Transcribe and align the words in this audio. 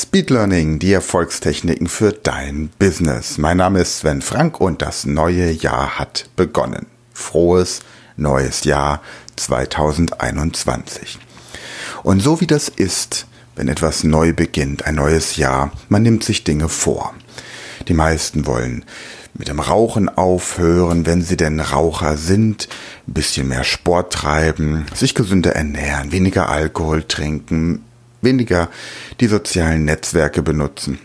Speed 0.00 0.30
Learning, 0.30 0.78
die 0.78 0.92
Erfolgstechniken 0.92 1.88
für 1.88 2.12
dein 2.12 2.70
Business. 2.78 3.36
Mein 3.36 3.56
Name 3.56 3.80
ist 3.80 3.98
Sven 3.98 4.22
Frank 4.22 4.60
und 4.60 4.80
das 4.80 5.06
neue 5.06 5.50
Jahr 5.50 5.98
hat 5.98 6.30
begonnen. 6.36 6.86
Frohes 7.12 7.80
neues 8.16 8.62
Jahr 8.62 9.02
2021. 9.34 11.18
Und 12.04 12.20
so 12.20 12.40
wie 12.40 12.46
das 12.46 12.68
ist, 12.68 13.26
wenn 13.56 13.66
etwas 13.66 14.04
neu 14.04 14.32
beginnt, 14.32 14.86
ein 14.86 14.94
neues 14.94 15.34
Jahr, 15.34 15.72
man 15.88 16.04
nimmt 16.04 16.22
sich 16.22 16.44
Dinge 16.44 16.68
vor. 16.68 17.12
Die 17.88 17.94
meisten 17.94 18.46
wollen 18.46 18.84
mit 19.34 19.48
dem 19.48 19.58
Rauchen 19.58 20.08
aufhören, 20.08 21.06
wenn 21.06 21.22
sie 21.22 21.36
denn 21.36 21.58
Raucher 21.58 22.16
sind, 22.16 22.68
ein 23.08 23.14
bisschen 23.14 23.48
mehr 23.48 23.64
Sport 23.64 24.12
treiben, 24.12 24.86
sich 24.94 25.16
gesünder 25.16 25.56
ernähren, 25.56 26.12
weniger 26.12 26.48
Alkohol 26.48 27.02
trinken, 27.02 27.82
weniger 28.20 28.68
die 29.20 29.28
sozialen 29.28 29.84
Netzwerke 29.84 30.42
benutzen. 30.42 30.98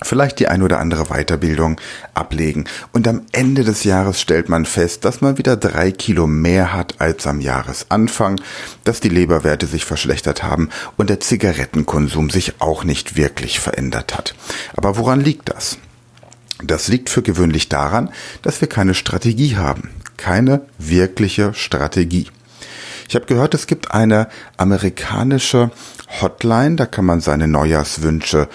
Vielleicht 0.00 0.38
die 0.38 0.46
ein 0.46 0.62
oder 0.62 0.78
andere 0.78 1.06
Weiterbildung 1.06 1.80
ablegen. 2.14 2.66
Und 2.92 3.08
am 3.08 3.22
Ende 3.32 3.64
des 3.64 3.82
Jahres 3.82 4.20
stellt 4.20 4.48
man 4.48 4.64
fest, 4.64 5.04
dass 5.04 5.20
man 5.20 5.38
wieder 5.38 5.56
drei 5.56 5.90
Kilo 5.90 6.28
mehr 6.28 6.72
hat 6.72 7.00
als 7.00 7.26
am 7.26 7.40
Jahresanfang, 7.40 8.40
dass 8.84 9.00
die 9.00 9.08
Leberwerte 9.08 9.66
sich 9.66 9.84
verschlechtert 9.84 10.44
haben 10.44 10.68
und 10.96 11.10
der 11.10 11.18
Zigarettenkonsum 11.18 12.30
sich 12.30 12.60
auch 12.60 12.84
nicht 12.84 13.16
wirklich 13.16 13.58
verändert 13.58 14.16
hat. 14.16 14.34
Aber 14.76 14.96
woran 14.96 15.20
liegt 15.20 15.48
das? 15.48 15.78
Das 16.62 16.88
liegt 16.88 17.08
für 17.10 17.22
gewöhnlich 17.22 17.68
daran, 17.68 18.10
dass 18.42 18.60
wir 18.60 18.68
keine 18.68 18.94
Strategie 18.94 19.56
haben. 19.56 19.90
Keine 20.16 20.62
wirkliche 20.78 21.54
Strategie. 21.54 22.28
Ich 23.08 23.14
habe 23.14 23.24
gehört, 23.24 23.54
es 23.54 23.66
gibt 23.66 23.92
eine 23.92 24.28
amerikanische 24.58 25.70
Hotline, 26.20 26.76
da 26.76 26.84
kann 26.84 27.06
man 27.06 27.20
seine 27.22 27.48
Neujahrswünsche 27.48 28.48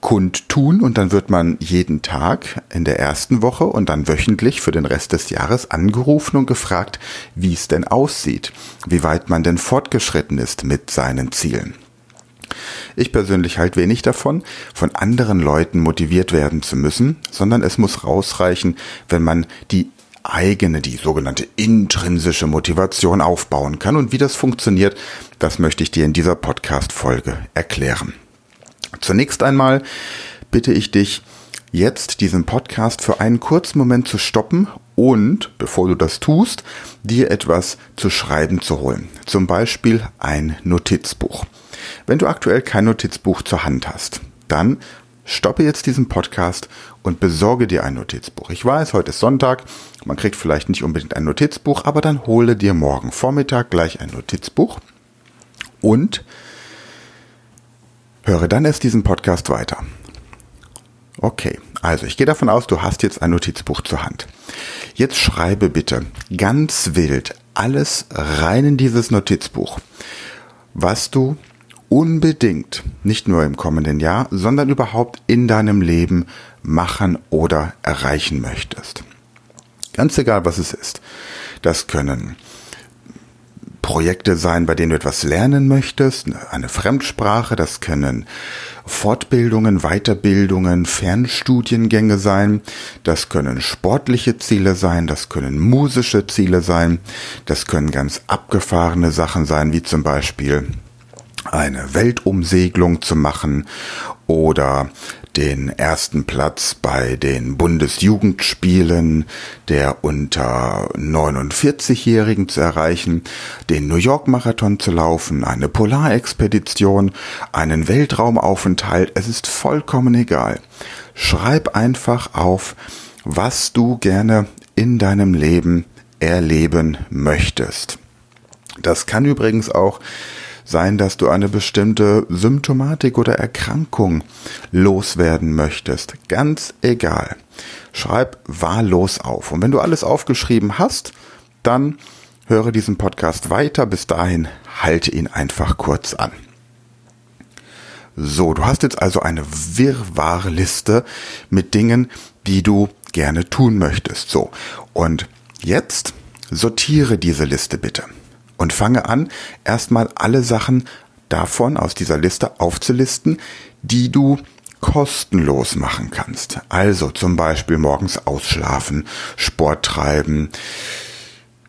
kundtun 0.00 0.80
und 0.80 0.98
dann 0.98 1.12
wird 1.12 1.30
man 1.30 1.56
jeden 1.60 2.02
Tag 2.02 2.62
in 2.70 2.84
der 2.84 2.98
ersten 2.98 3.40
Woche 3.40 3.64
und 3.64 3.88
dann 3.88 4.08
wöchentlich 4.08 4.60
für 4.60 4.72
den 4.72 4.84
Rest 4.84 5.12
des 5.12 5.30
Jahres 5.30 5.70
angerufen 5.70 6.38
und 6.38 6.46
gefragt, 6.46 6.98
wie 7.36 7.52
es 7.52 7.68
denn 7.68 7.86
aussieht, 7.86 8.52
wie 8.86 9.04
weit 9.04 9.30
man 9.30 9.44
denn 9.44 9.58
fortgeschritten 9.58 10.38
ist 10.38 10.64
mit 10.64 10.90
seinen 10.90 11.30
Zielen. 11.30 11.74
Ich 12.96 13.12
persönlich 13.12 13.58
halte 13.58 13.78
wenig 13.80 14.02
davon, 14.02 14.42
von 14.74 14.92
anderen 14.92 15.38
Leuten 15.38 15.78
motiviert 15.78 16.32
werden 16.32 16.62
zu 16.62 16.74
müssen, 16.74 17.16
sondern 17.30 17.62
es 17.62 17.78
muss 17.78 18.02
rausreichen, 18.02 18.76
wenn 19.08 19.22
man 19.22 19.46
die 19.70 19.90
eigene, 20.22 20.80
die 20.80 20.96
sogenannte 20.96 21.46
intrinsische 21.56 22.46
Motivation 22.46 23.20
aufbauen 23.20 23.78
kann. 23.78 23.96
Und 23.96 24.12
wie 24.12 24.18
das 24.18 24.36
funktioniert, 24.36 24.96
das 25.38 25.58
möchte 25.58 25.82
ich 25.82 25.90
dir 25.90 26.04
in 26.04 26.12
dieser 26.12 26.34
Podcast-Folge 26.34 27.38
erklären. 27.54 28.14
Zunächst 29.00 29.42
einmal 29.42 29.82
bitte 30.50 30.72
ich 30.72 30.90
dich, 30.90 31.22
jetzt 31.72 32.20
diesen 32.20 32.44
Podcast 32.44 33.02
für 33.02 33.20
einen 33.20 33.40
kurzen 33.40 33.78
Moment 33.78 34.08
zu 34.08 34.18
stoppen 34.18 34.68
und, 34.96 35.56
bevor 35.58 35.88
du 35.88 35.94
das 35.94 36.20
tust, 36.20 36.64
dir 37.02 37.30
etwas 37.30 37.78
zu 37.96 38.10
schreiben 38.10 38.60
zu 38.60 38.80
holen. 38.80 39.08
Zum 39.26 39.46
Beispiel 39.46 40.02
ein 40.18 40.56
Notizbuch. 40.64 41.46
Wenn 42.06 42.18
du 42.18 42.26
aktuell 42.26 42.60
kein 42.62 42.84
Notizbuch 42.84 43.42
zur 43.42 43.64
Hand 43.64 43.88
hast, 43.88 44.20
dann 44.48 44.78
stoppe 45.30 45.62
jetzt 45.62 45.86
diesen 45.86 46.08
Podcast 46.08 46.68
und 47.02 47.20
besorge 47.20 47.66
dir 47.66 47.84
ein 47.84 47.94
Notizbuch. 47.94 48.50
Ich 48.50 48.64
weiß, 48.64 48.92
heute 48.92 49.10
ist 49.10 49.20
Sonntag, 49.20 49.64
man 50.04 50.16
kriegt 50.16 50.36
vielleicht 50.36 50.68
nicht 50.68 50.82
unbedingt 50.82 51.16
ein 51.16 51.24
Notizbuch, 51.24 51.84
aber 51.84 52.00
dann 52.00 52.26
hole 52.26 52.56
dir 52.56 52.74
morgen 52.74 53.12
Vormittag 53.12 53.70
gleich 53.70 54.00
ein 54.00 54.10
Notizbuch 54.10 54.80
und 55.80 56.24
höre 58.24 58.48
dann 58.48 58.64
erst 58.64 58.82
diesen 58.82 59.02
Podcast 59.02 59.50
weiter. 59.50 59.78
Okay, 61.18 61.58
also 61.82 62.06
ich 62.06 62.16
gehe 62.16 62.26
davon 62.26 62.48
aus, 62.48 62.66
du 62.66 62.82
hast 62.82 63.02
jetzt 63.02 63.22
ein 63.22 63.30
Notizbuch 63.30 63.82
zur 63.82 64.02
Hand. 64.02 64.26
Jetzt 64.94 65.16
schreibe 65.16 65.68
bitte 65.68 66.06
ganz 66.36 66.90
wild 66.94 67.34
alles 67.54 68.06
rein 68.10 68.64
in 68.64 68.76
dieses 68.76 69.10
Notizbuch, 69.10 69.80
was 70.74 71.10
du 71.10 71.36
unbedingt, 71.90 72.82
nicht 73.04 73.28
nur 73.28 73.44
im 73.44 73.56
kommenden 73.56 74.00
Jahr, 74.00 74.28
sondern 74.30 74.70
überhaupt 74.70 75.20
in 75.26 75.46
deinem 75.46 75.82
Leben 75.82 76.24
machen 76.62 77.18
oder 77.28 77.74
erreichen 77.82 78.40
möchtest. 78.40 79.04
Ganz 79.92 80.16
egal, 80.16 80.46
was 80.46 80.56
es 80.56 80.72
ist. 80.72 81.02
Das 81.60 81.88
können 81.88 82.36
Projekte 83.82 84.36
sein, 84.36 84.66
bei 84.66 84.76
denen 84.76 84.90
du 84.90 84.96
etwas 84.96 85.24
lernen 85.24 85.66
möchtest, 85.66 86.28
eine 86.52 86.68
Fremdsprache, 86.68 87.56
das 87.56 87.80
können 87.80 88.26
Fortbildungen, 88.86 89.80
Weiterbildungen, 89.80 90.86
Fernstudiengänge 90.86 92.18
sein, 92.18 92.60
das 93.02 93.28
können 93.28 93.60
sportliche 93.60 94.38
Ziele 94.38 94.76
sein, 94.76 95.08
das 95.08 95.28
können 95.28 95.58
musische 95.58 96.26
Ziele 96.28 96.60
sein, 96.60 97.00
das 97.46 97.66
können 97.66 97.90
ganz 97.90 98.22
abgefahrene 98.28 99.10
Sachen 99.10 99.44
sein, 99.44 99.72
wie 99.72 99.82
zum 99.82 100.04
Beispiel 100.04 100.68
eine 101.44 101.94
Weltumsegelung 101.94 103.02
zu 103.02 103.16
machen 103.16 103.66
oder 104.26 104.90
den 105.36 105.68
ersten 105.68 106.24
Platz 106.24 106.74
bei 106.74 107.16
den 107.16 107.56
Bundesjugendspielen 107.56 109.26
der 109.68 110.04
unter 110.04 110.90
49-Jährigen 110.96 112.48
zu 112.48 112.60
erreichen, 112.60 113.22
den 113.68 113.86
New 113.86 113.96
York 113.96 114.26
Marathon 114.26 114.80
zu 114.80 114.90
laufen, 114.90 115.44
eine 115.44 115.68
Polarexpedition, 115.68 117.12
einen 117.52 117.86
Weltraumaufenthalt, 117.86 119.12
es 119.14 119.28
ist 119.28 119.46
vollkommen 119.46 120.14
egal. 120.14 120.60
Schreib 121.14 121.76
einfach 121.76 122.34
auf, 122.34 122.74
was 123.24 123.72
du 123.72 123.98
gerne 123.98 124.46
in 124.74 124.98
deinem 124.98 125.34
Leben 125.34 125.84
erleben 126.18 126.98
möchtest. 127.10 127.98
Das 128.82 129.06
kann 129.06 129.24
übrigens 129.24 129.70
auch 129.70 130.00
sein, 130.64 130.98
dass 130.98 131.16
du 131.16 131.28
eine 131.28 131.48
bestimmte 131.48 132.26
Symptomatik 132.28 133.18
oder 133.18 133.34
Erkrankung 133.34 134.22
loswerden 134.72 135.54
möchtest. 135.54 136.14
Ganz 136.28 136.74
egal. 136.82 137.36
Schreib 137.92 138.38
wahllos 138.46 139.20
auf. 139.20 139.52
Und 139.52 139.62
wenn 139.62 139.70
du 139.70 139.80
alles 139.80 140.04
aufgeschrieben 140.04 140.78
hast, 140.78 141.12
dann 141.62 141.98
höre 142.46 142.72
diesen 142.72 142.96
Podcast 142.96 143.50
weiter. 143.50 143.86
Bis 143.86 144.06
dahin 144.06 144.48
halte 144.80 145.10
ihn 145.10 145.26
einfach 145.26 145.76
kurz 145.76 146.14
an. 146.14 146.32
So, 148.16 148.54
du 148.54 148.64
hast 148.64 148.82
jetzt 148.82 149.00
also 149.00 149.20
eine 149.20 149.44
Wirrwarrliste 149.46 151.04
mit 151.48 151.74
Dingen, 151.74 152.10
die 152.46 152.62
du 152.62 152.88
gerne 153.12 153.48
tun 153.48 153.78
möchtest. 153.78 154.30
So, 154.30 154.50
und 154.92 155.28
jetzt 155.62 156.14
sortiere 156.50 157.18
diese 157.18 157.44
Liste 157.44 157.78
bitte 157.78 158.04
und 158.60 158.74
fange 158.74 159.08
an, 159.08 159.30
erstmal 159.64 160.10
alle 160.14 160.42
Sachen 160.42 160.84
davon 161.30 161.76
aus 161.76 161.94
dieser 161.94 162.18
Liste 162.18 162.60
aufzulisten, 162.60 163.38
die 163.82 164.12
du 164.12 164.38
kostenlos 164.80 165.76
machen 165.76 166.10
kannst. 166.10 166.60
Also 166.68 167.10
zum 167.10 167.36
Beispiel 167.36 167.78
morgens 167.78 168.26
ausschlafen, 168.26 169.06
Sport 169.36 169.84
treiben, 169.84 170.50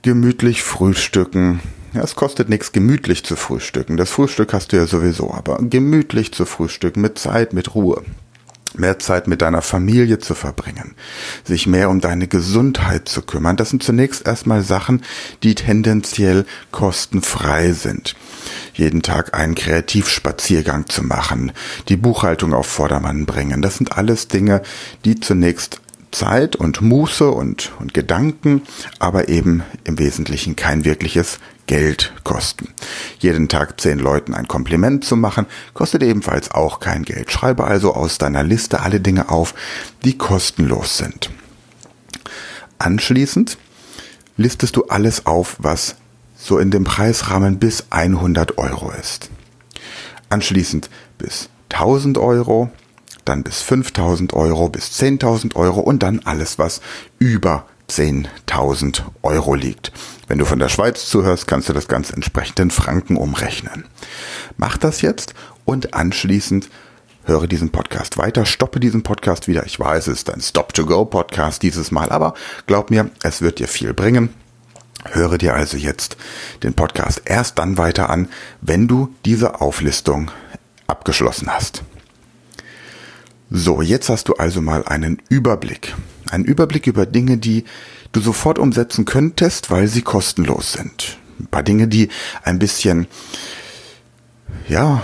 gemütlich 0.01 0.63
frühstücken. 0.63 1.61
Ja, 1.93 2.01
es 2.01 2.15
kostet 2.15 2.49
nichts, 2.49 2.73
gemütlich 2.73 3.23
zu 3.23 3.35
frühstücken. 3.37 3.95
Das 3.95 4.09
Frühstück 4.09 4.53
hast 4.53 4.71
du 4.73 4.77
ja 4.77 4.85
sowieso, 4.85 5.33
aber 5.33 5.59
gemütlich 5.61 6.33
zu 6.33 6.45
frühstücken, 6.45 7.01
mit 7.01 7.17
Zeit, 7.17 7.53
mit 7.53 7.73
Ruhe 7.73 8.03
mehr 8.77 8.99
Zeit 8.99 9.27
mit 9.27 9.41
deiner 9.41 9.61
Familie 9.61 10.19
zu 10.19 10.35
verbringen, 10.35 10.95
sich 11.43 11.67
mehr 11.67 11.89
um 11.89 12.01
deine 12.01 12.27
Gesundheit 12.27 13.07
zu 13.09 13.21
kümmern. 13.21 13.57
Das 13.57 13.69
sind 13.69 13.83
zunächst 13.83 14.25
erstmal 14.25 14.61
Sachen, 14.61 15.01
die 15.43 15.55
tendenziell 15.55 16.45
kostenfrei 16.71 17.71
sind. 17.73 18.15
Jeden 18.73 19.01
Tag 19.01 19.37
einen 19.37 19.55
Kreativspaziergang 19.55 20.87
zu 20.87 21.03
machen, 21.03 21.51
die 21.89 21.97
Buchhaltung 21.97 22.53
auf 22.53 22.67
Vordermann 22.67 23.25
bringen. 23.25 23.61
Das 23.61 23.77
sind 23.77 23.97
alles 23.97 24.27
Dinge, 24.27 24.61
die 25.05 25.19
zunächst 25.19 25.81
Zeit 26.11 26.55
und 26.55 26.81
Muße 26.81 27.29
und, 27.29 27.71
und 27.79 27.93
Gedanken, 27.93 28.63
aber 28.99 29.29
eben 29.29 29.63
im 29.83 29.97
Wesentlichen 29.97 30.55
kein 30.55 30.85
wirkliches 30.85 31.39
Geld 31.67 32.13
kosten. 32.23 32.69
Jeden 33.19 33.47
Tag 33.47 33.79
zehn 33.79 33.99
Leuten 33.99 34.33
ein 34.33 34.47
Kompliment 34.47 35.05
zu 35.05 35.15
machen, 35.15 35.45
kostet 35.73 36.03
ebenfalls 36.03 36.51
auch 36.51 36.79
kein 36.79 37.03
Geld. 37.03 37.31
Schreibe 37.31 37.63
also 37.63 37.93
aus 37.93 38.17
deiner 38.17 38.43
Liste 38.43 38.81
alle 38.81 38.99
Dinge 38.99 39.29
auf, 39.29 39.53
die 40.03 40.17
kostenlos 40.17 40.97
sind. 40.97 41.29
Anschließend 42.79 43.57
listest 44.37 44.75
du 44.75 44.85
alles 44.85 45.25
auf, 45.25 45.55
was 45.59 45.95
so 46.35 46.57
in 46.57 46.71
dem 46.71 46.83
Preisrahmen 46.83 47.59
bis 47.59 47.85
100 47.91 48.57
Euro 48.57 48.91
ist. 48.91 49.29
Anschließend 50.29 50.89
bis 51.17 51.49
1000 51.69 52.17
Euro, 52.17 52.71
dann 53.25 53.43
bis 53.43 53.61
5000 53.61 54.33
Euro, 54.33 54.69
bis 54.69 54.99
10.000 54.99 55.55
Euro 55.55 55.81
und 55.81 56.03
dann 56.03 56.19
alles, 56.25 56.57
was 56.57 56.81
über 57.19 57.65
10.000 57.91 59.03
Euro 59.21 59.53
liegt. 59.53 59.91
Wenn 60.27 60.37
du 60.37 60.45
von 60.45 60.59
der 60.59 60.69
Schweiz 60.69 61.07
zuhörst, 61.07 61.47
kannst 61.47 61.67
du 61.67 61.73
das 61.73 61.89
Ganze 61.89 62.13
entsprechend 62.13 62.59
in 62.59 62.71
Franken 62.71 63.17
umrechnen. 63.17 63.85
Mach 64.57 64.77
das 64.77 65.01
jetzt 65.01 65.33
und 65.65 65.93
anschließend 65.93 66.69
höre 67.25 67.47
diesen 67.47 67.69
Podcast 67.69 68.17
weiter, 68.17 68.45
stoppe 68.45 68.79
diesen 68.79 69.03
Podcast 69.03 69.47
wieder. 69.47 69.65
Ich 69.65 69.79
weiß, 69.79 70.07
es 70.07 70.19
ist 70.19 70.29
ein 70.33 70.41
Stop-to-Go-Podcast 70.41 71.61
dieses 71.61 71.91
Mal, 71.91 72.09
aber 72.09 72.33
glaub 72.65 72.89
mir, 72.89 73.11
es 73.23 73.41
wird 73.41 73.59
dir 73.59 73.67
viel 73.67 73.93
bringen. 73.93 74.29
Höre 75.03 75.37
dir 75.37 75.53
also 75.53 75.77
jetzt 75.77 76.15
den 76.63 76.73
Podcast 76.73 77.23
erst 77.25 77.59
dann 77.59 77.77
weiter 77.77 78.09
an, 78.09 78.29
wenn 78.61 78.87
du 78.87 79.13
diese 79.25 79.59
Auflistung 79.59 80.31
abgeschlossen 80.87 81.49
hast. 81.49 81.83
So, 83.49 83.81
jetzt 83.81 84.09
hast 84.09 84.29
du 84.29 84.35
also 84.35 84.61
mal 84.61 84.85
einen 84.85 85.21
Überblick. 85.27 85.93
Einen 86.31 86.45
Überblick 86.45 86.87
über 86.87 87.05
Dinge, 87.05 87.37
die 87.37 87.65
du 88.13 88.21
sofort 88.21 88.57
umsetzen 88.57 89.03
könntest, 89.03 89.69
weil 89.69 89.87
sie 89.87 90.01
kostenlos 90.01 90.73
sind. 90.73 91.17
Ein 91.39 91.47
paar 91.47 91.63
Dinge, 91.63 91.87
die 91.89 92.07
ein 92.43 92.57
bisschen, 92.57 93.07
ja, 94.69 95.03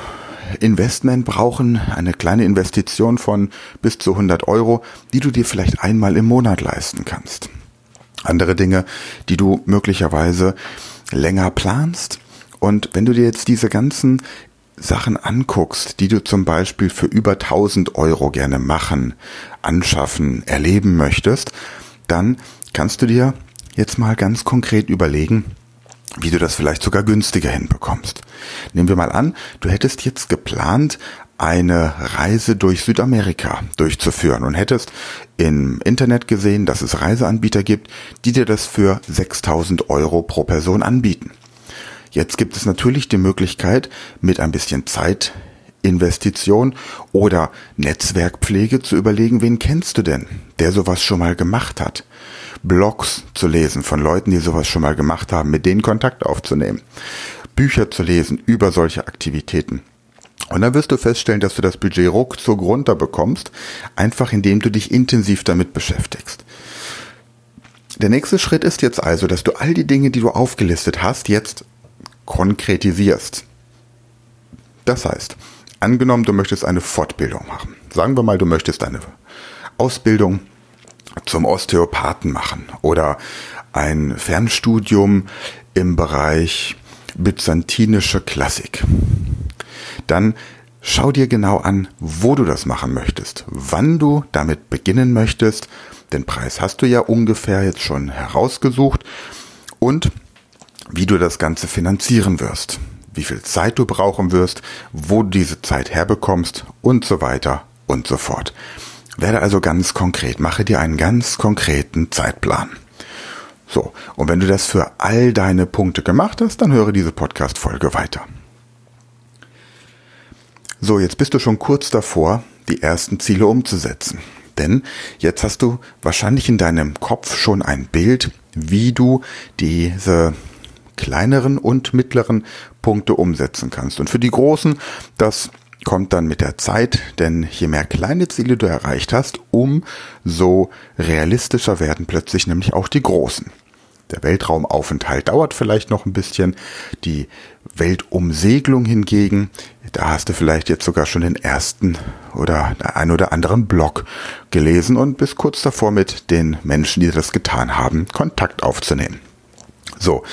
Investment 0.62 1.26
brauchen, 1.26 1.76
eine 1.78 2.14
kleine 2.14 2.46
Investition 2.46 3.18
von 3.18 3.50
bis 3.82 3.98
zu 3.98 4.14
100 4.14 4.48
Euro, 4.48 4.84
die 5.14 5.20
du 5.20 5.30
dir 5.30 5.44
vielleicht 5.44 5.84
einmal 5.84 6.16
im 6.16 6.26
Monat 6.26 6.62
leisten 6.62 7.04
kannst. 7.04 7.50
Andere 8.24 8.56
Dinge, 8.56 8.86
die 9.28 9.36
du 9.36 9.62
möglicherweise 9.66 10.56
länger 11.12 11.52
planst. 11.52 12.20
Und 12.60 12.90
wenn 12.94 13.06
du 13.06 13.12
dir 13.14 13.26
jetzt 13.26 13.50
diese 13.50 13.68
ganzen 13.68 14.22
Sachen 14.80 15.18
anguckst, 15.18 16.00
die 16.00 16.08
du 16.08 16.24
zum 16.24 16.46
Beispiel 16.46 16.90
für 16.90 17.08
über 17.08 17.34
1000 17.34 17.96
Euro 17.96 18.32
gerne 18.32 18.60
machen, 18.60 19.16
anschaffen, 19.62 20.44
erleben 20.46 20.96
möchtest, 20.96 21.52
dann 22.08 22.38
kannst 22.74 23.02
du 23.02 23.08
dir 23.08 23.34
jetzt 23.76 23.98
mal 23.98 24.16
ganz 24.16 24.44
konkret 24.44 24.90
überlegen, 24.90 25.46
wie 26.20 26.30
du 26.30 26.40
das 26.40 26.56
vielleicht 26.56 26.84
sogar 26.84 27.04
günstiger 27.04 27.50
hinbekommst. 27.50 28.22
Nehmen 28.74 28.88
wir 28.88 28.96
mal 28.96 29.12
an, 29.12 29.36
du 29.60 29.70
hättest 29.70 30.06
jetzt 30.06 30.30
geplant, 30.30 31.00
eine 31.38 31.94
Reise 32.00 32.56
durch 32.56 32.84
Südamerika 32.84 33.62
durchzuführen 33.78 34.44
und 34.44 34.56
hättest 34.56 34.92
im 35.38 35.80
Internet 35.84 36.28
gesehen, 36.28 36.66
dass 36.66 36.82
es 36.82 37.02
Reiseanbieter 37.02 37.62
gibt, 37.62 37.92
die 38.26 38.32
dir 38.32 38.46
das 38.46 38.66
für 38.66 39.02
6000 39.08 39.90
Euro 39.90 40.24
pro 40.24 40.44
Person 40.44 40.82
anbieten. 40.82 41.32
Jetzt 42.12 42.38
gibt 42.38 42.56
es 42.56 42.66
natürlich 42.66 43.10
die 43.10 43.18
Möglichkeit, 43.18 43.90
mit 44.22 44.40
ein 44.40 44.52
bisschen 44.52 44.86
Zeitinvestition 44.86 46.76
oder 47.12 47.52
Netzwerkpflege 47.76 48.82
zu 48.82 48.96
überlegen, 48.96 49.42
wen 49.42 49.60
kennst 49.60 49.98
du 49.98 50.02
denn, 50.02 50.28
der 50.60 50.72
sowas 50.72 51.02
schon 51.04 51.20
mal 51.20 51.36
gemacht 51.36 51.82
hat. 51.82 52.04
Blogs 52.64 53.24
zu 53.34 53.48
lesen 53.48 53.84
von 53.84 54.00
Leuten, 54.00 54.32
die 54.32 54.38
sowas 54.38 54.68
schon 54.68 54.82
mal 54.82 54.96
gemacht 54.96 55.32
haben, 55.32 55.52
mit 55.52 55.66
denen 55.66 55.82
Kontakt 55.82 56.26
aufzunehmen. 56.26 56.82
Bücher 57.56 57.90
zu 57.92 58.04
lesen 58.04 58.42
über 58.46 58.72
solche 58.72 59.08
Aktivitäten. 59.08 59.82
Und 60.50 60.62
dann 60.62 60.74
wirst 60.74 60.92
du 60.92 60.98
feststellen, 60.98 61.42
dass 61.42 61.56
du 61.56 61.62
das 61.62 61.78
Budget 61.78 62.10
ruckzuck 62.10 62.62
runter 62.62 62.96
bekommst, 62.96 63.52
einfach 63.96 64.32
indem 64.32 64.60
du 64.60 64.70
dich 64.70 64.92
intensiv 64.92 65.44
damit 65.44 65.74
beschäftigst. 65.74 66.46
Der 67.98 68.10
nächste 68.10 68.38
Schritt 68.38 68.64
ist 68.64 68.82
jetzt 68.82 69.02
also, 69.02 69.28
dass 69.28 69.44
du 69.44 69.54
all 69.54 69.74
die 69.74 69.88
Dinge, 69.88 70.12
die 70.12 70.20
du 70.20 70.30
aufgelistet 70.30 71.02
hast, 71.02 71.30
jetzt 71.30 71.66
konkretisierst. 72.28 73.46
Das 74.86 75.06
heißt, 75.06 75.36
angenommen, 75.80 76.24
du 76.24 76.34
möchtest 76.34 76.64
eine 76.64 76.82
Fortbildung 76.82 77.48
machen. 77.48 77.76
Sagen 77.92 78.16
wir 78.16 78.22
mal, 78.22 78.38
du 78.38 78.46
möchtest 78.46 78.84
eine 78.84 79.00
Ausbildung 79.80 80.42
zum 81.26 81.46
Osteopathen 81.46 82.32
machen 82.32 82.68
oder 82.84 83.18
ein 83.74 84.16
Fernstudium 84.18 85.26
im 85.74 85.96
Bereich 85.96 86.76
byzantinische 87.16 88.22
Klassik. 88.22 88.84
Dann 90.06 90.36
schau 90.82 91.12
dir 91.12 91.28
genau 91.28 91.58
an, 91.58 91.88
wo 92.00 92.36
du 92.36 92.44
das 92.44 92.66
machen 92.66 92.94
möchtest, 92.94 93.46
wann 93.48 94.00
du 94.00 94.24
damit 94.32 94.70
beginnen 94.70 95.14
möchtest. 95.14 95.68
Den 96.14 96.26
Preis 96.26 96.62
hast 96.62 96.82
du 96.82 96.86
ja 96.86 97.00
ungefähr 97.00 97.64
jetzt 97.64 97.82
schon 97.82 98.10
herausgesucht 98.10 99.04
und 99.80 100.12
wie 100.92 101.06
du 101.06 101.18
das 101.18 101.40
Ganze 101.40 101.68
finanzieren 101.68 102.40
wirst, 102.40 102.80
wie 103.14 103.24
viel 103.24 103.42
Zeit 103.42 103.80
du 103.80 103.86
brauchen 103.86 104.32
wirst, 104.32 104.62
wo 104.92 105.24
du 105.24 105.30
diese 105.30 105.62
Zeit 105.62 105.92
herbekommst 105.92 106.66
und 106.82 107.06
so 107.06 107.22
weiter 107.22 107.64
und 107.88 108.08
so 108.08 108.18
fort. 108.18 108.54
Werde 109.18 109.42
also 109.42 109.62
ganz 109.62 109.94
konkret, 109.94 110.40
mache 110.40 110.64
dir 110.64 110.80
einen 110.80 110.98
ganz 110.98 111.38
konkreten 111.38 112.12
Zeitplan. 112.12 112.70
So, 113.68 113.92
und 114.16 114.30
wenn 114.30 114.40
du 114.40 114.48
das 114.48 114.66
für 114.66 114.92
all 115.00 115.34
deine 115.34 115.66
Punkte 115.66 116.02
gemacht 116.02 116.40
hast, 116.42 116.62
dann 116.62 116.72
höre 116.72 116.92
diese 116.92 117.12
Podcast-Folge 117.12 117.94
weiter. 117.94 118.26
So, 120.80 121.00
jetzt 121.00 121.18
bist 121.18 121.34
du 121.34 121.40
schon 121.40 121.60
kurz 121.60 121.90
davor, 121.90 122.44
die 122.70 122.82
ersten 122.82 123.20
Ziele 123.20 123.48
umzusetzen. 123.48 124.20
Denn 124.58 124.84
jetzt 125.20 125.44
hast 125.44 125.62
du 125.62 125.80
wahrscheinlich 126.02 126.50
in 126.50 126.58
deinem 126.58 127.00
Kopf 127.00 127.36
schon 127.36 127.62
ein 127.62 127.86
Bild, 127.86 128.32
wie 128.54 128.92
du 128.92 129.22
diese 129.60 130.34
kleineren 130.98 131.58
und 131.58 131.94
mittleren 131.94 132.46
Punkte 132.82 133.14
umsetzen 133.14 133.70
kannst. 133.70 134.00
Und 134.00 134.10
für 134.10 134.20
die 134.20 134.32
großen, 134.32 134.78
das 135.18 135.50
kommt 135.86 136.12
dann 136.12 136.28
mit 136.28 136.42
der 136.42 136.58
Zeit, 136.58 137.00
denn 137.20 137.48
je 137.50 137.68
mehr 137.68 137.86
kleine 137.86 138.28
Ziele 138.28 138.58
du 138.58 138.66
erreicht 138.66 139.14
hast, 139.14 139.40
umso 139.52 140.70
realistischer 141.00 141.80
werden 141.80 142.06
plötzlich 142.06 142.48
nämlich 142.48 142.74
auch 142.74 142.90
die 142.90 143.02
großen. 143.02 143.52
Der 144.12 144.24
Weltraumaufenthalt 144.24 145.28
dauert 145.28 145.54
vielleicht 145.54 145.90
noch 145.90 146.06
ein 146.06 146.14
bisschen. 146.14 146.56
Die 147.04 147.28
Weltumsegelung 147.76 148.86
hingegen, 148.86 149.50
da 149.92 150.10
hast 150.10 150.30
du 150.30 150.34
vielleicht 150.34 150.70
jetzt 150.70 150.86
sogar 150.86 151.06
schon 151.06 151.24
den 151.24 151.36
ersten 151.36 151.98
oder 152.34 152.76
ein 152.96 153.12
oder 153.12 153.34
anderen 153.34 153.68
Blog 153.68 154.06
gelesen 154.50 154.96
und 154.96 155.18
bist 155.18 155.36
kurz 155.36 155.62
davor 155.62 155.92
mit 155.92 156.32
den 156.32 156.58
Menschen, 156.64 157.02
die 157.02 157.12
das 157.12 157.32
getan 157.32 157.78
haben, 157.78 158.08
Kontakt 158.14 158.64
aufzunehmen. 158.64 159.20
So, 160.00 160.24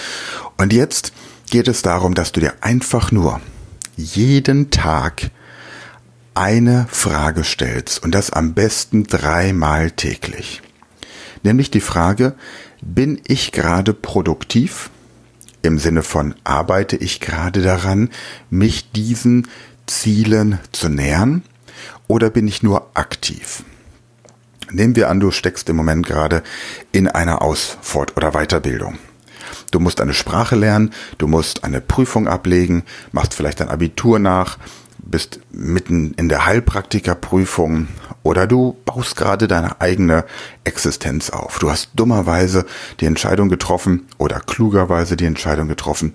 und 0.57 0.73
jetzt 0.73 1.13
geht 1.51 1.69
es 1.69 1.83
darum, 1.83 2.15
dass 2.15 2.33
du 2.33 2.41
dir 2.41 2.55
einfach 2.61 3.13
nur 3.13 3.41
jeden 3.97 4.71
Tag 4.71 5.31
eine 6.35 6.87
Frage 6.91 7.45
stellst 7.45 8.03
und 8.03 8.13
das 8.13 8.31
am 8.31 8.55
besten 8.55 9.05
dreimal 9.05 9.91
täglich. 9.91 10.63
Nämlich 11.43 11.71
die 11.71 11.81
Frage, 11.81 12.35
bin 12.81 13.21
ich 13.27 13.53
gerade 13.53 13.95
produktiv? 13.95 14.91
Im 15.63 15.79
Sinne 15.79 16.03
von, 16.03 16.35
arbeite 16.45 16.97
ich 16.97 17.21
gerade 17.21 17.63
daran, 17.63 18.11
mich 18.51 18.91
diesen 18.93 19.49
Zielen 19.87 20.59
zu 20.73 20.89
nähern? 20.89 21.43
Oder 22.07 22.31
bin 22.31 22.49
ich 22.49 22.63
nur 22.63 22.91
aktiv? 22.95 23.63
Nehmen 24.71 24.97
wir 24.97 25.09
an, 25.09 25.21
du 25.21 25.31
steckst 25.31 25.69
im 25.69 25.77
Moment 25.77 26.07
gerade 26.07 26.43
in 26.93 27.09
einer 27.09 27.43
Aus-, 27.43 27.79
Fort- 27.81 28.17
oder 28.17 28.33
Weiterbildung. 28.33 28.99
Du 29.75 29.81
musst 29.81 30.01
eine 30.01 30.15
Sprache 30.15 30.55
lernen, 30.55 30.93
du 31.19 31.27
musst 31.27 31.65
eine 31.65 31.81
Prüfung 31.81 32.29
ablegen, 32.29 32.85
machst 33.11 33.35
vielleicht 33.35 33.61
ein 33.61 33.69
Abitur 33.69 34.21
nach, 34.21 34.57
bist 34.99 35.41
mitten 35.51 36.15
in 36.15 36.29
der 36.29 36.47
Heilpraktikerprüfung 36.47 37.89
oder 38.23 38.47
du 38.47 38.77
baust 38.85 39.17
gerade 39.17 39.49
deine 39.49 39.81
eigene 39.81 40.27
Existenz 40.63 41.31
auf. 41.31 41.59
Du 41.59 41.73
hast 41.73 41.91
dummerweise 41.97 42.67
die 43.01 43.07
Entscheidung 43.07 43.49
getroffen 43.49 44.07
oder 44.17 44.39
klugerweise 44.39 45.17
die 45.17 45.27
Entscheidung 45.27 45.67
getroffen, 45.67 46.15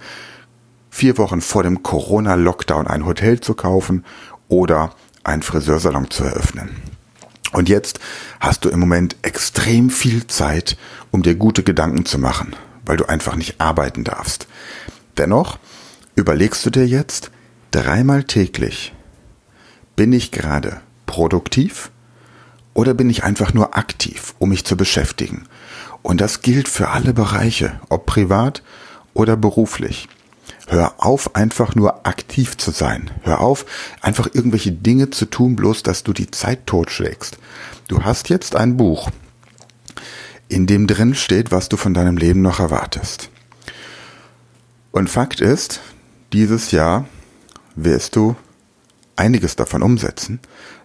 vier 0.89 1.17
Wochen 1.17 1.41
vor 1.41 1.63
dem 1.63 1.83
Corona-Lockdown 1.83 2.87
ein 2.87 3.05
Hotel 3.05 3.41
zu 3.41 3.55
kaufen 3.55 4.05
oder 4.47 4.95
einen 5.25 5.41
Friseursalon 5.41 6.09
zu 6.09 6.23
eröffnen. 6.23 6.69
Und 7.51 7.67
jetzt 7.67 7.99
hast 8.39 8.63
du 8.63 8.69
im 8.69 8.79
Moment 8.79 9.17
extrem 9.21 9.89
viel 9.89 10.27
Zeit, 10.27 10.77
um 11.11 11.23
dir 11.23 11.35
gute 11.35 11.63
Gedanken 11.63 12.05
zu 12.05 12.19
machen 12.19 12.55
weil 12.89 12.97
du 12.97 13.07
einfach 13.07 13.35
nicht 13.35 13.61
arbeiten 13.61 14.03
darfst. 14.03 14.47
Dennoch 15.15 15.59
überlegst 16.15 16.65
du 16.65 16.71
dir 16.71 16.87
jetzt 16.87 17.29
dreimal 17.69 18.23
täglich, 18.23 18.93
bin 19.95 20.11
ich 20.11 20.31
gerade 20.31 20.81
produktiv 21.05 21.91
oder 22.73 22.95
bin 22.95 23.07
ich 23.11 23.23
einfach 23.23 23.53
nur 23.53 23.77
aktiv, 23.77 24.33
um 24.39 24.49
mich 24.49 24.65
zu 24.65 24.75
beschäftigen? 24.75 25.47
Und 26.01 26.19
das 26.19 26.41
gilt 26.41 26.67
für 26.67 26.89
alle 26.89 27.13
Bereiche, 27.13 27.79
ob 27.89 28.07
privat 28.07 28.63
oder 29.13 29.37
beruflich. 29.37 30.09
Hör 30.65 30.93
auf, 30.97 31.35
einfach 31.35 31.75
nur 31.75 32.07
aktiv 32.07 32.57
zu 32.57 32.71
sein. 32.71 33.11
Hör 33.21 33.41
auf, 33.41 33.67
einfach 34.01 34.29
irgendwelche 34.33 34.71
Dinge 34.71 35.11
zu 35.11 35.25
tun, 35.25 35.55
bloß 35.55 35.83
dass 35.83 36.01
du 36.01 36.11
die 36.11 36.31
Zeit 36.31 36.65
totschlägst. 36.65 37.37
Du 37.87 38.03
hast 38.03 38.29
jetzt 38.29 38.55
ein 38.55 38.77
Buch, 38.77 39.11
in 40.49 40.65
dem 40.65 40.87
drin 40.87 41.15
steht, 41.15 41.51
was 41.51 41.69
du 41.69 41.77
von 41.77 41.93
deinem 41.93 42.17
Leben 42.17 42.41
noch 42.41 42.59
erwartest. 42.59 43.29
Und 44.91 45.09
Fakt 45.09 45.39
ist, 45.39 45.79
dieses 46.33 46.71
Jahr 46.71 47.05
wirst 47.75 48.15
du 48.15 48.35
einiges 49.15 49.55
davon 49.55 49.83
umsetzen, 49.83 50.39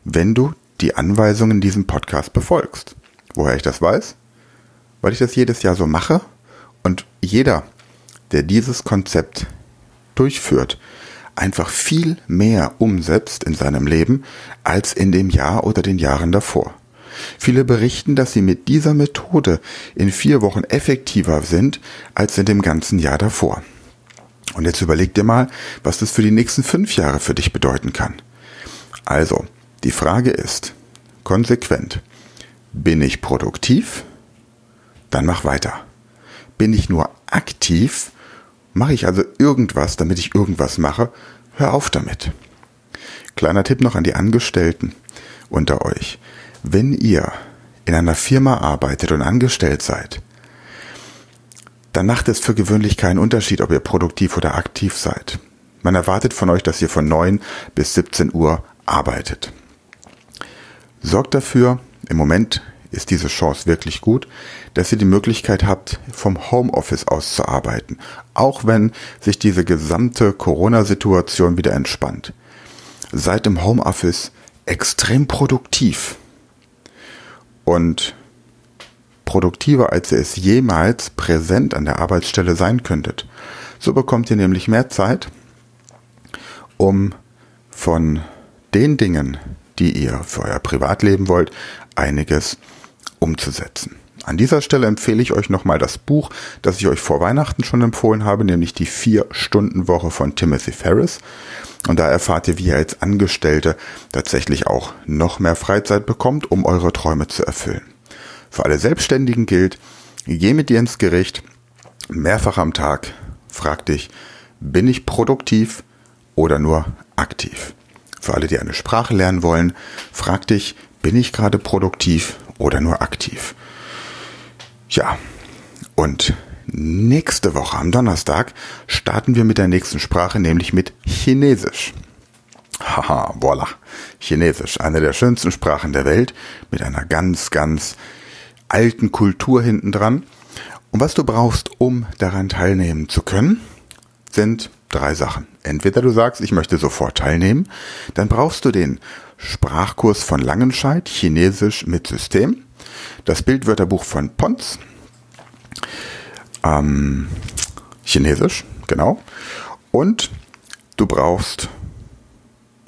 wenn 0.05 0.35
du 0.35 0.53
die 0.81 0.95
Anweisungen 0.95 1.53
in 1.53 1.61
diesem 1.61 1.87
Podcast 1.87 2.33
befolgst. 2.33 2.95
Woher 3.35 3.57
ich 3.57 3.63
das 3.63 3.81
weiß? 3.81 4.17
Weil 5.01 5.13
ich 5.13 5.19
das 5.19 5.35
jedes 5.35 5.63
Jahr 5.63 5.75
so 5.75 5.87
mache 5.87 6.21
und 6.83 7.07
jeder, 7.23 7.65
der 8.33 8.43
dieses 8.43 8.85
Konzept 8.85 9.47
durchführt, 10.15 10.79
einfach 11.37 11.69
viel 11.69 12.17
mehr 12.27 12.75
umsetzt 12.79 13.45
in 13.45 13.55
seinem 13.55 13.87
Leben 13.87 14.25
als 14.63 14.93
in 14.93 15.11
dem 15.11 15.31
Jahr 15.31 15.65
oder 15.65 15.83
den 15.83 15.99
Jahren 15.99 16.33
davor. 16.33 16.75
Viele 17.39 17.65
berichten, 17.65 18.17
dass 18.17 18.33
sie 18.33 18.43
mit 18.43 18.69
dieser 18.69 18.95
Methode 18.95 19.61
in 19.95 20.11
vier 20.11 20.43
Wochen 20.43 20.65
effektiver 20.65 21.43
sind 21.43 21.81
als 22.15 22.39
in 22.39 22.47
dem 22.47 22.63
ganzen 22.63 22.99
Jahr 22.99 23.19
davor. 23.19 23.63
Und 24.55 24.65
jetzt 24.65 24.83
überleg 24.83 25.15
dir 25.15 25.25
mal, 25.25 25.49
was 25.83 25.99
das 25.99 26.13
für 26.13 26.23
die 26.23 26.31
nächsten 26.31 26.63
fünf 26.63 26.97
Jahre 26.97 27.19
für 27.19 27.35
dich 27.35 27.53
bedeuten 27.53 27.93
kann. 27.93 28.15
Also, 29.05 29.45
die 29.83 29.91
Frage 29.91 30.31
ist, 30.31 30.75
konsequent, 31.25 32.01
bin 32.73 33.03
ich 33.03 33.21
produktiv? 33.21 34.05
Dann 35.11 35.27
mach 35.27 35.45
weiter. 35.45 35.85
Bin 36.59 36.73
ich 36.73 36.89
nur 36.89 37.11
aktiv? 37.27 38.13
Mache 38.73 38.95
ich 38.95 39.07
also 39.07 39.23
irgendwas, 39.39 39.97
damit 39.97 40.19
ich 40.19 40.35
irgendwas 40.35 40.79
mache? 40.79 41.13
Hör 41.57 41.75
auf 41.75 41.91
damit. 41.91 42.33
Kleiner 43.37 43.65
Tipp 43.65 43.81
noch 43.81 43.95
an 43.95 44.05
die 44.05 44.15
Angestellten 44.15 44.95
unter 45.51 45.85
euch. 45.85 46.19
Wenn 46.67 46.95
ihr 46.95 47.31
in 47.85 47.95
einer 47.95 48.15
Firma 48.15 48.57
arbeitet 48.57 49.13
und 49.13 49.21
angestellt 49.21 49.83
seid, 49.83 50.23
dann 51.93 52.07
macht 52.07 52.27
es 52.29 52.41
für 52.41 52.55
gewöhnlich 52.55 52.97
keinen 52.97 53.19
Unterschied, 53.19 53.61
ob 53.61 53.71
ihr 53.71 53.81
produktiv 53.81 54.39
oder 54.39 54.55
aktiv 54.55 54.97
seid. 54.97 55.39
Man 55.83 55.95
erwartet 55.95 56.33
von 56.33 56.49
euch, 56.49 56.63
dass 56.63 56.81
ihr 56.81 56.89
von 56.89 57.07
9 57.07 57.43
bis 57.75 57.93
17 57.93 58.33
Uhr 58.33 58.65
arbeitet. 58.87 59.53
Sorgt 61.03 61.35
dafür, 61.35 61.81
im 62.09 62.17
Moment 62.17 62.63
ist 62.91 63.11
diese 63.11 63.29
Chance 63.29 63.67
wirklich 63.67 64.01
gut, 64.01 64.27
dass 64.73 64.91
ihr 64.91 64.97
die 64.97 65.05
Möglichkeit 65.05 65.65
habt, 65.65 66.01
vom 66.15 66.51
Homeoffice 66.51 67.07
aus 67.07 67.35
zu 67.35 67.47
arbeiten, 67.47 67.99
auch 68.33 68.65
wenn 68.65 68.93
sich 69.21 69.39
diese 69.39 69.67
gesamte 69.67 70.33
Corona-Situation 70.33 71.59
wieder 71.59 71.75
entspannt. 71.75 72.33
Seid 73.13 73.47
im 73.47 73.63
Homeoffice 73.63 74.33
extrem 74.65 75.27
produktiv 75.29 76.17
und 77.65 78.15
produktiver, 79.25 79.93
als 79.93 80.13
ihr 80.13 80.19
es 80.19 80.37
jemals 80.37 81.11
präsent 81.11 81.75
an 81.75 81.85
der 81.85 81.99
Arbeitsstelle 81.99 82.55
sein 82.55 82.83
könntet. 82.83 83.27
So 83.79 83.93
bekommt 83.93 84.31
ihr 84.31 84.37
nämlich 84.37 84.69
mehr 84.69 84.89
Zeit, 84.91 85.29
um 86.77 87.13
von 87.71 88.21
den 88.75 88.97
Dingen, 88.97 89.37
die 89.79 89.93
ihr 89.93 90.21
für 90.25 90.43
euer 90.43 90.59
Privatleben 90.59 91.29
wollt, 91.29 91.51
einiges 91.95 92.59
umzusetzen. 93.19 93.97
An 94.25 94.37
dieser 94.39 94.63
Stelle 94.63 94.87
empfehle 94.87 95.23
ich 95.23 95.33
euch 95.33 95.51
nochmal 95.51 95.79
das 95.79 95.99
Buch, 95.99 96.31
das 96.63 96.79
ich 96.79 96.87
euch 96.87 97.01
vor 97.01 97.21
Weihnachten 97.21 97.63
schon 97.63 97.83
empfohlen 97.83 98.25
habe, 98.25 98.45
nämlich 98.45 98.73
die 98.73 98.87
Vier-Stunden-Woche 98.87 100.11
von 100.11 100.35
Timothy 100.35 100.73
Ferris. 100.73 101.19
Und 101.87 101.99
da 101.99 102.09
erfahrt 102.09 102.49
ihr, 102.49 102.59
wie 102.59 102.69
ihr 102.69 102.77
als 102.77 103.03
Angestellte 103.03 103.77
tatsächlich 104.11 104.67
auch 104.67 104.95
noch 105.07 105.39
mehr 105.39 105.57
Freizeit 105.57 106.07
bekommt, 106.07 106.51
um 106.51 106.65
eure 106.65 106.93
Träume 106.93 107.27
zu 107.27 107.45
erfüllen. 107.45 107.83
Für 108.51 108.65
alle 108.65 108.79
Selbstständigen 108.79 109.47
gilt, 109.47 109.79
geh 110.27 110.55
mit 110.55 110.71
dir 110.71 110.79
ins 110.79 110.99
Gericht, 110.99 111.43
mehrfach 112.09 112.57
am 112.57 112.73
Tag, 112.73 113.13
frag 113.49 113.85
dich, 113.87 114.11
bin 114.61 114.89
ich 114.89 115.07
produktiv 115.07 115.85
oder 116.35 116.59
nur 116.59 116.87
aktiv? 117.17 117.75
Für 118.21 118.35
alle, 118.35 118.47
die 118.47 118.59
eine 118.59 118.73
Sprache 118.73 119.15
lernen 119.15 119.43
wollen, 119.43 119.75
frag 120.11 120.47
dich, 120.47 120.77
bin 121.03 121.17
ich 121.17 121.33
gerade 121.33 121.59
produktiv 121.59 122.37
oder 122.57 122.81
nur 122.81 123.03
aktiv? 123.03 123.55
Ja, 124.89 125.19
und 125.95 126.33
nächste 126.75 127.55
Woche 127.55 127.79
am 127.79 127.91
Donnerstag 127.91 128.53
starten 128.87 129.35
wir 129.35 129.45
mit 129.45 129.59
der 129.59 129.69
nächsten 129.69 130.01
Sprache, 130.01 130.41
nämlich 130.41 130.73
mit 130.73 130.93
Chinesisch. 131.07 131.93
Haha, 132.81 133.35
voila. 133.39 133.69
Chinesisch, 134.19 134.81
eine 134.81 135.01
der 135.01 135.13
schönsten 135.13 135.53
Sprachen 135.53 135.93
der 135.93 136.05
Welt, 136.05 136.35
mit 136.71 136.83
einer 136.83 137.05
ganz, 137.05 137.51
ganz 137.51 137.97
alten 138.69 139.13
Kultur 139.13 139.63
hinten 139.63 139.93
dran. 139.93 140.25
Und 140.91 141.01
was 141.01 141.15
du 141.15 141.25
brauchst, 141.25 141.71
um 141.79 142.07
daran 142.19 142.49
teilnehmen 142.49 143.09
zu 143.09 143.23
können, 143.23 143.61
sind 144.31 144.71
drei 144.91 145.15
Sachen. 145.15 145.47
Entweder 145.63 146.03
du 146.03 146.11
sagst, 146.11 146.41
ich 146.41 146.53
möchte 146.53 146.79
sofort 146.79 147.19
teilnehmen, 147.19 147.69
dann 148.15 148.29
brauchst 148.29 148.65
du 148.65 148.71
den 148.71 149.01
Sprachkurs 149.37 150.23
von 150.23 150.41
Langenscheid, 150.41 151.09
Chinesisch 151.09 151.87
mit 151.87 152.07
System, 152.07 152.65
das 153.25 153.43
Bildwörterbuch 153.43 154.05
von 154.05 154.31
Pons, 154.31 154.79
ähm, 156.65 157.29
Chinesisch, 158.05 158.65
genau, 158.87 159.21
und 159.93 160.31
du 160.97 161.07
brauchst 161.07 161.69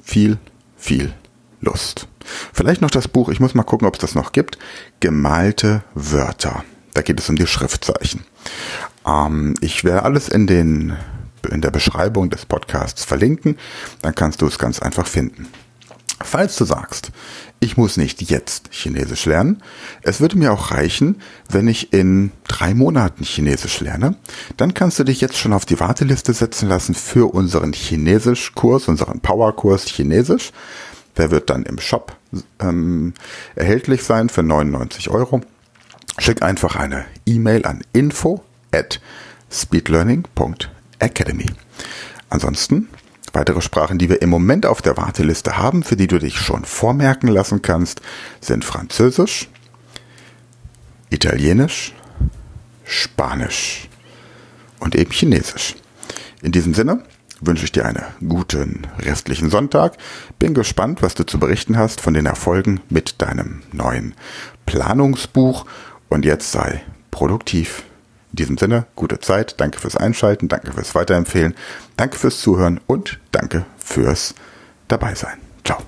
viel, 0.03 0.37
viel 0.77 1.13
Lust. 1.61 2.07
Vielleicht 2.53 2.81
noch 2.81 2.91
das 2.91 3.07
Buch, 3.07 3.29
ich 3.29 3.39
muss 3.39 3.55
mal 3.55 3.63
gucken, 3.63 3.87
ob 3.87 3.95
es 3.95 4.01
das 4.01 4.15
noch 4.15 4.31
gibt, 4.31 4.57
Gemalte 4.99 5.83
Wörter. 5.93 6.63
Da 6.93 7.01
geht 7.01 7.19
es 7.19 7.29
um 7.29 7.35
die 7.35 7.47
Schriftzeichen. 7.47 8.25
Ähm, 9.05 9.53
ich 9.61 9.83
werde 9.83 10.03
alles 10.03 10.29
in, 10.29 10.47
den, 10.47 10.97
in 11.49 11.61
der 11.61 11.71
Beschreibung 11.71 12.29
des 12.29 12.45
Podcasts 12.45 13.05
verlinken, 13.05 13.57
dann 14.01 14.15
kannst 14.15 14.41
du 14.41 14.47
es 14.47 14.59
ganz 14.59 14.81
einfach 14.81 15.07
finden. 15.07 15.47
Falls 16.23 16.55
du 16.55 16.65
sagst, 16.65 17.11
ich 17.59 17.77
muss 17.77 17.97
nicht 17.97 18.21
jetzt 18.29 18.69
Chinesisch 18.71 19.25
lernen, 19.25 19.61
es 20.01 20.19
würde 20.19 20.37
mir 20.37 20.51
auch 20.51 20.71
reichen, 20.71 21.21
wenn 21.49 21.67
ich 21.67 21.93
in 21.93 22.31
drei 22.47 22.73
Monaten 22.73 23.23
Chinesisch 23.23 23.81
lerne, 23.81 24.15
dann 24.57 24.73
kannst 24.73 24.97
du 24.97 25.03
dich 25.03 25.21
jetzt 25.21 25.37
schon 25.37 25.53
auf 25.53 25.65
die 25.65 25.79
Warteliste 25.79 26.33
setzen 26.33 26.69
lassen 26.69 26.95
für 26.95 27.33
unseren 27.33 27.73
Chinesisch-Kurs, 27.73 28.87
unseren 28.87 29.19
Power-Kurs 29.19 29.85
Chinesisch. 29.85 30.51
Der 31.17 31.31
wird 31.31 31.49
dann 31.49 31.63
im 31.63 31.79
Shop 31.79 32.15
ähm, 32.59 33.13
erhältlich 33.55 34.03
sein 34.03 34.29
für 34.29 34.43
99 34.43 35.09
Euro. 35.09 35.41
Schick 36.19 36.41
einfach 36.41 36.75
eine 36.75 37.05
E-Mail 37.25 37.65
an 37.65 37.83
info 37.93 38.43
at 38.71 38.99
speedlearning.academy. 39.51 41.45
Ansonsten 42.29 42.89
weitere 43.37 43.61
Sprachen, 43.61 43.99
die 43.99 44.09
wir 44.09 44.21
im 44.21 44.29
Moment 44.29 44.65
auf 44.65 44.81
der 44.81 44.97
Warteliste 44.97 45.57
haben, 45.57 45.83
für 45.83 45.95
die 45.95 46.07
du 46.07 46.17
dich 46.19 46.37
schon 46.37 46.65
vormerken 46.65 47.29
lassen 47.29 47.61
kannst, 47.61 48.01
sind 48.41 48.65
Französisch, 48.65 49.47
Italienisch, 51.09 51.93
Spanisch 52.83 53.87
und 54.79 54.95
eben 54.95 55.11
Chinesisch. 55.11 55.75
In 56.41 56.51
diesem 56.51 56.73
Sinne, 56.73 57.03
wünsche 57.39 57.65
ich 57.65 57.71
dir 57.71 57.85
einen 57.85 58.03
guten 58.27 58.87
restlichen 58.99 59.49
Sonntag. 59.49 59.97
Bin 60.39 60.53
gespannt, 60.53 61.01
was 61.01 61.13
du 61.13 61.23
zu 61.23 61.39
berichten 61.39 61.77
hast 61.77 62.01
von 62.01 62.15
den 62.15 62.25
Erfolgen 62.25 62.81
mit 62.89 63.21
deinem 63.21 63.61
neuen 63.71 64.15
Planungsbuch. 64.65 65.65
Und 66.09 66.25
jetzt 66.25 66.51
sei 66.51 66.81
produktiv. 67.11 67.83
In 68.31 68.35
diesem 68.37 68.57
Sinne, 68.57 68.85
gute 68.95 69.19
Zeit. 69.19 69.59
Danke 69.59 69.79
fürs 69.79 69.95
Einschalten. 69.95 70.47
Danke 70.47 70.73
fürs 70.73 70.95
Weiterempfehlen. 70.95 71.55
Danke 71.95 72.17
fürs 72.17 72.39
Zuhören 72.41 72.79
und 72.87 73.19
danke 73.31 73.65
fürs 73.77 74.35
Dabeisein. 74.87 75.37
Ciao. 75.63 75.81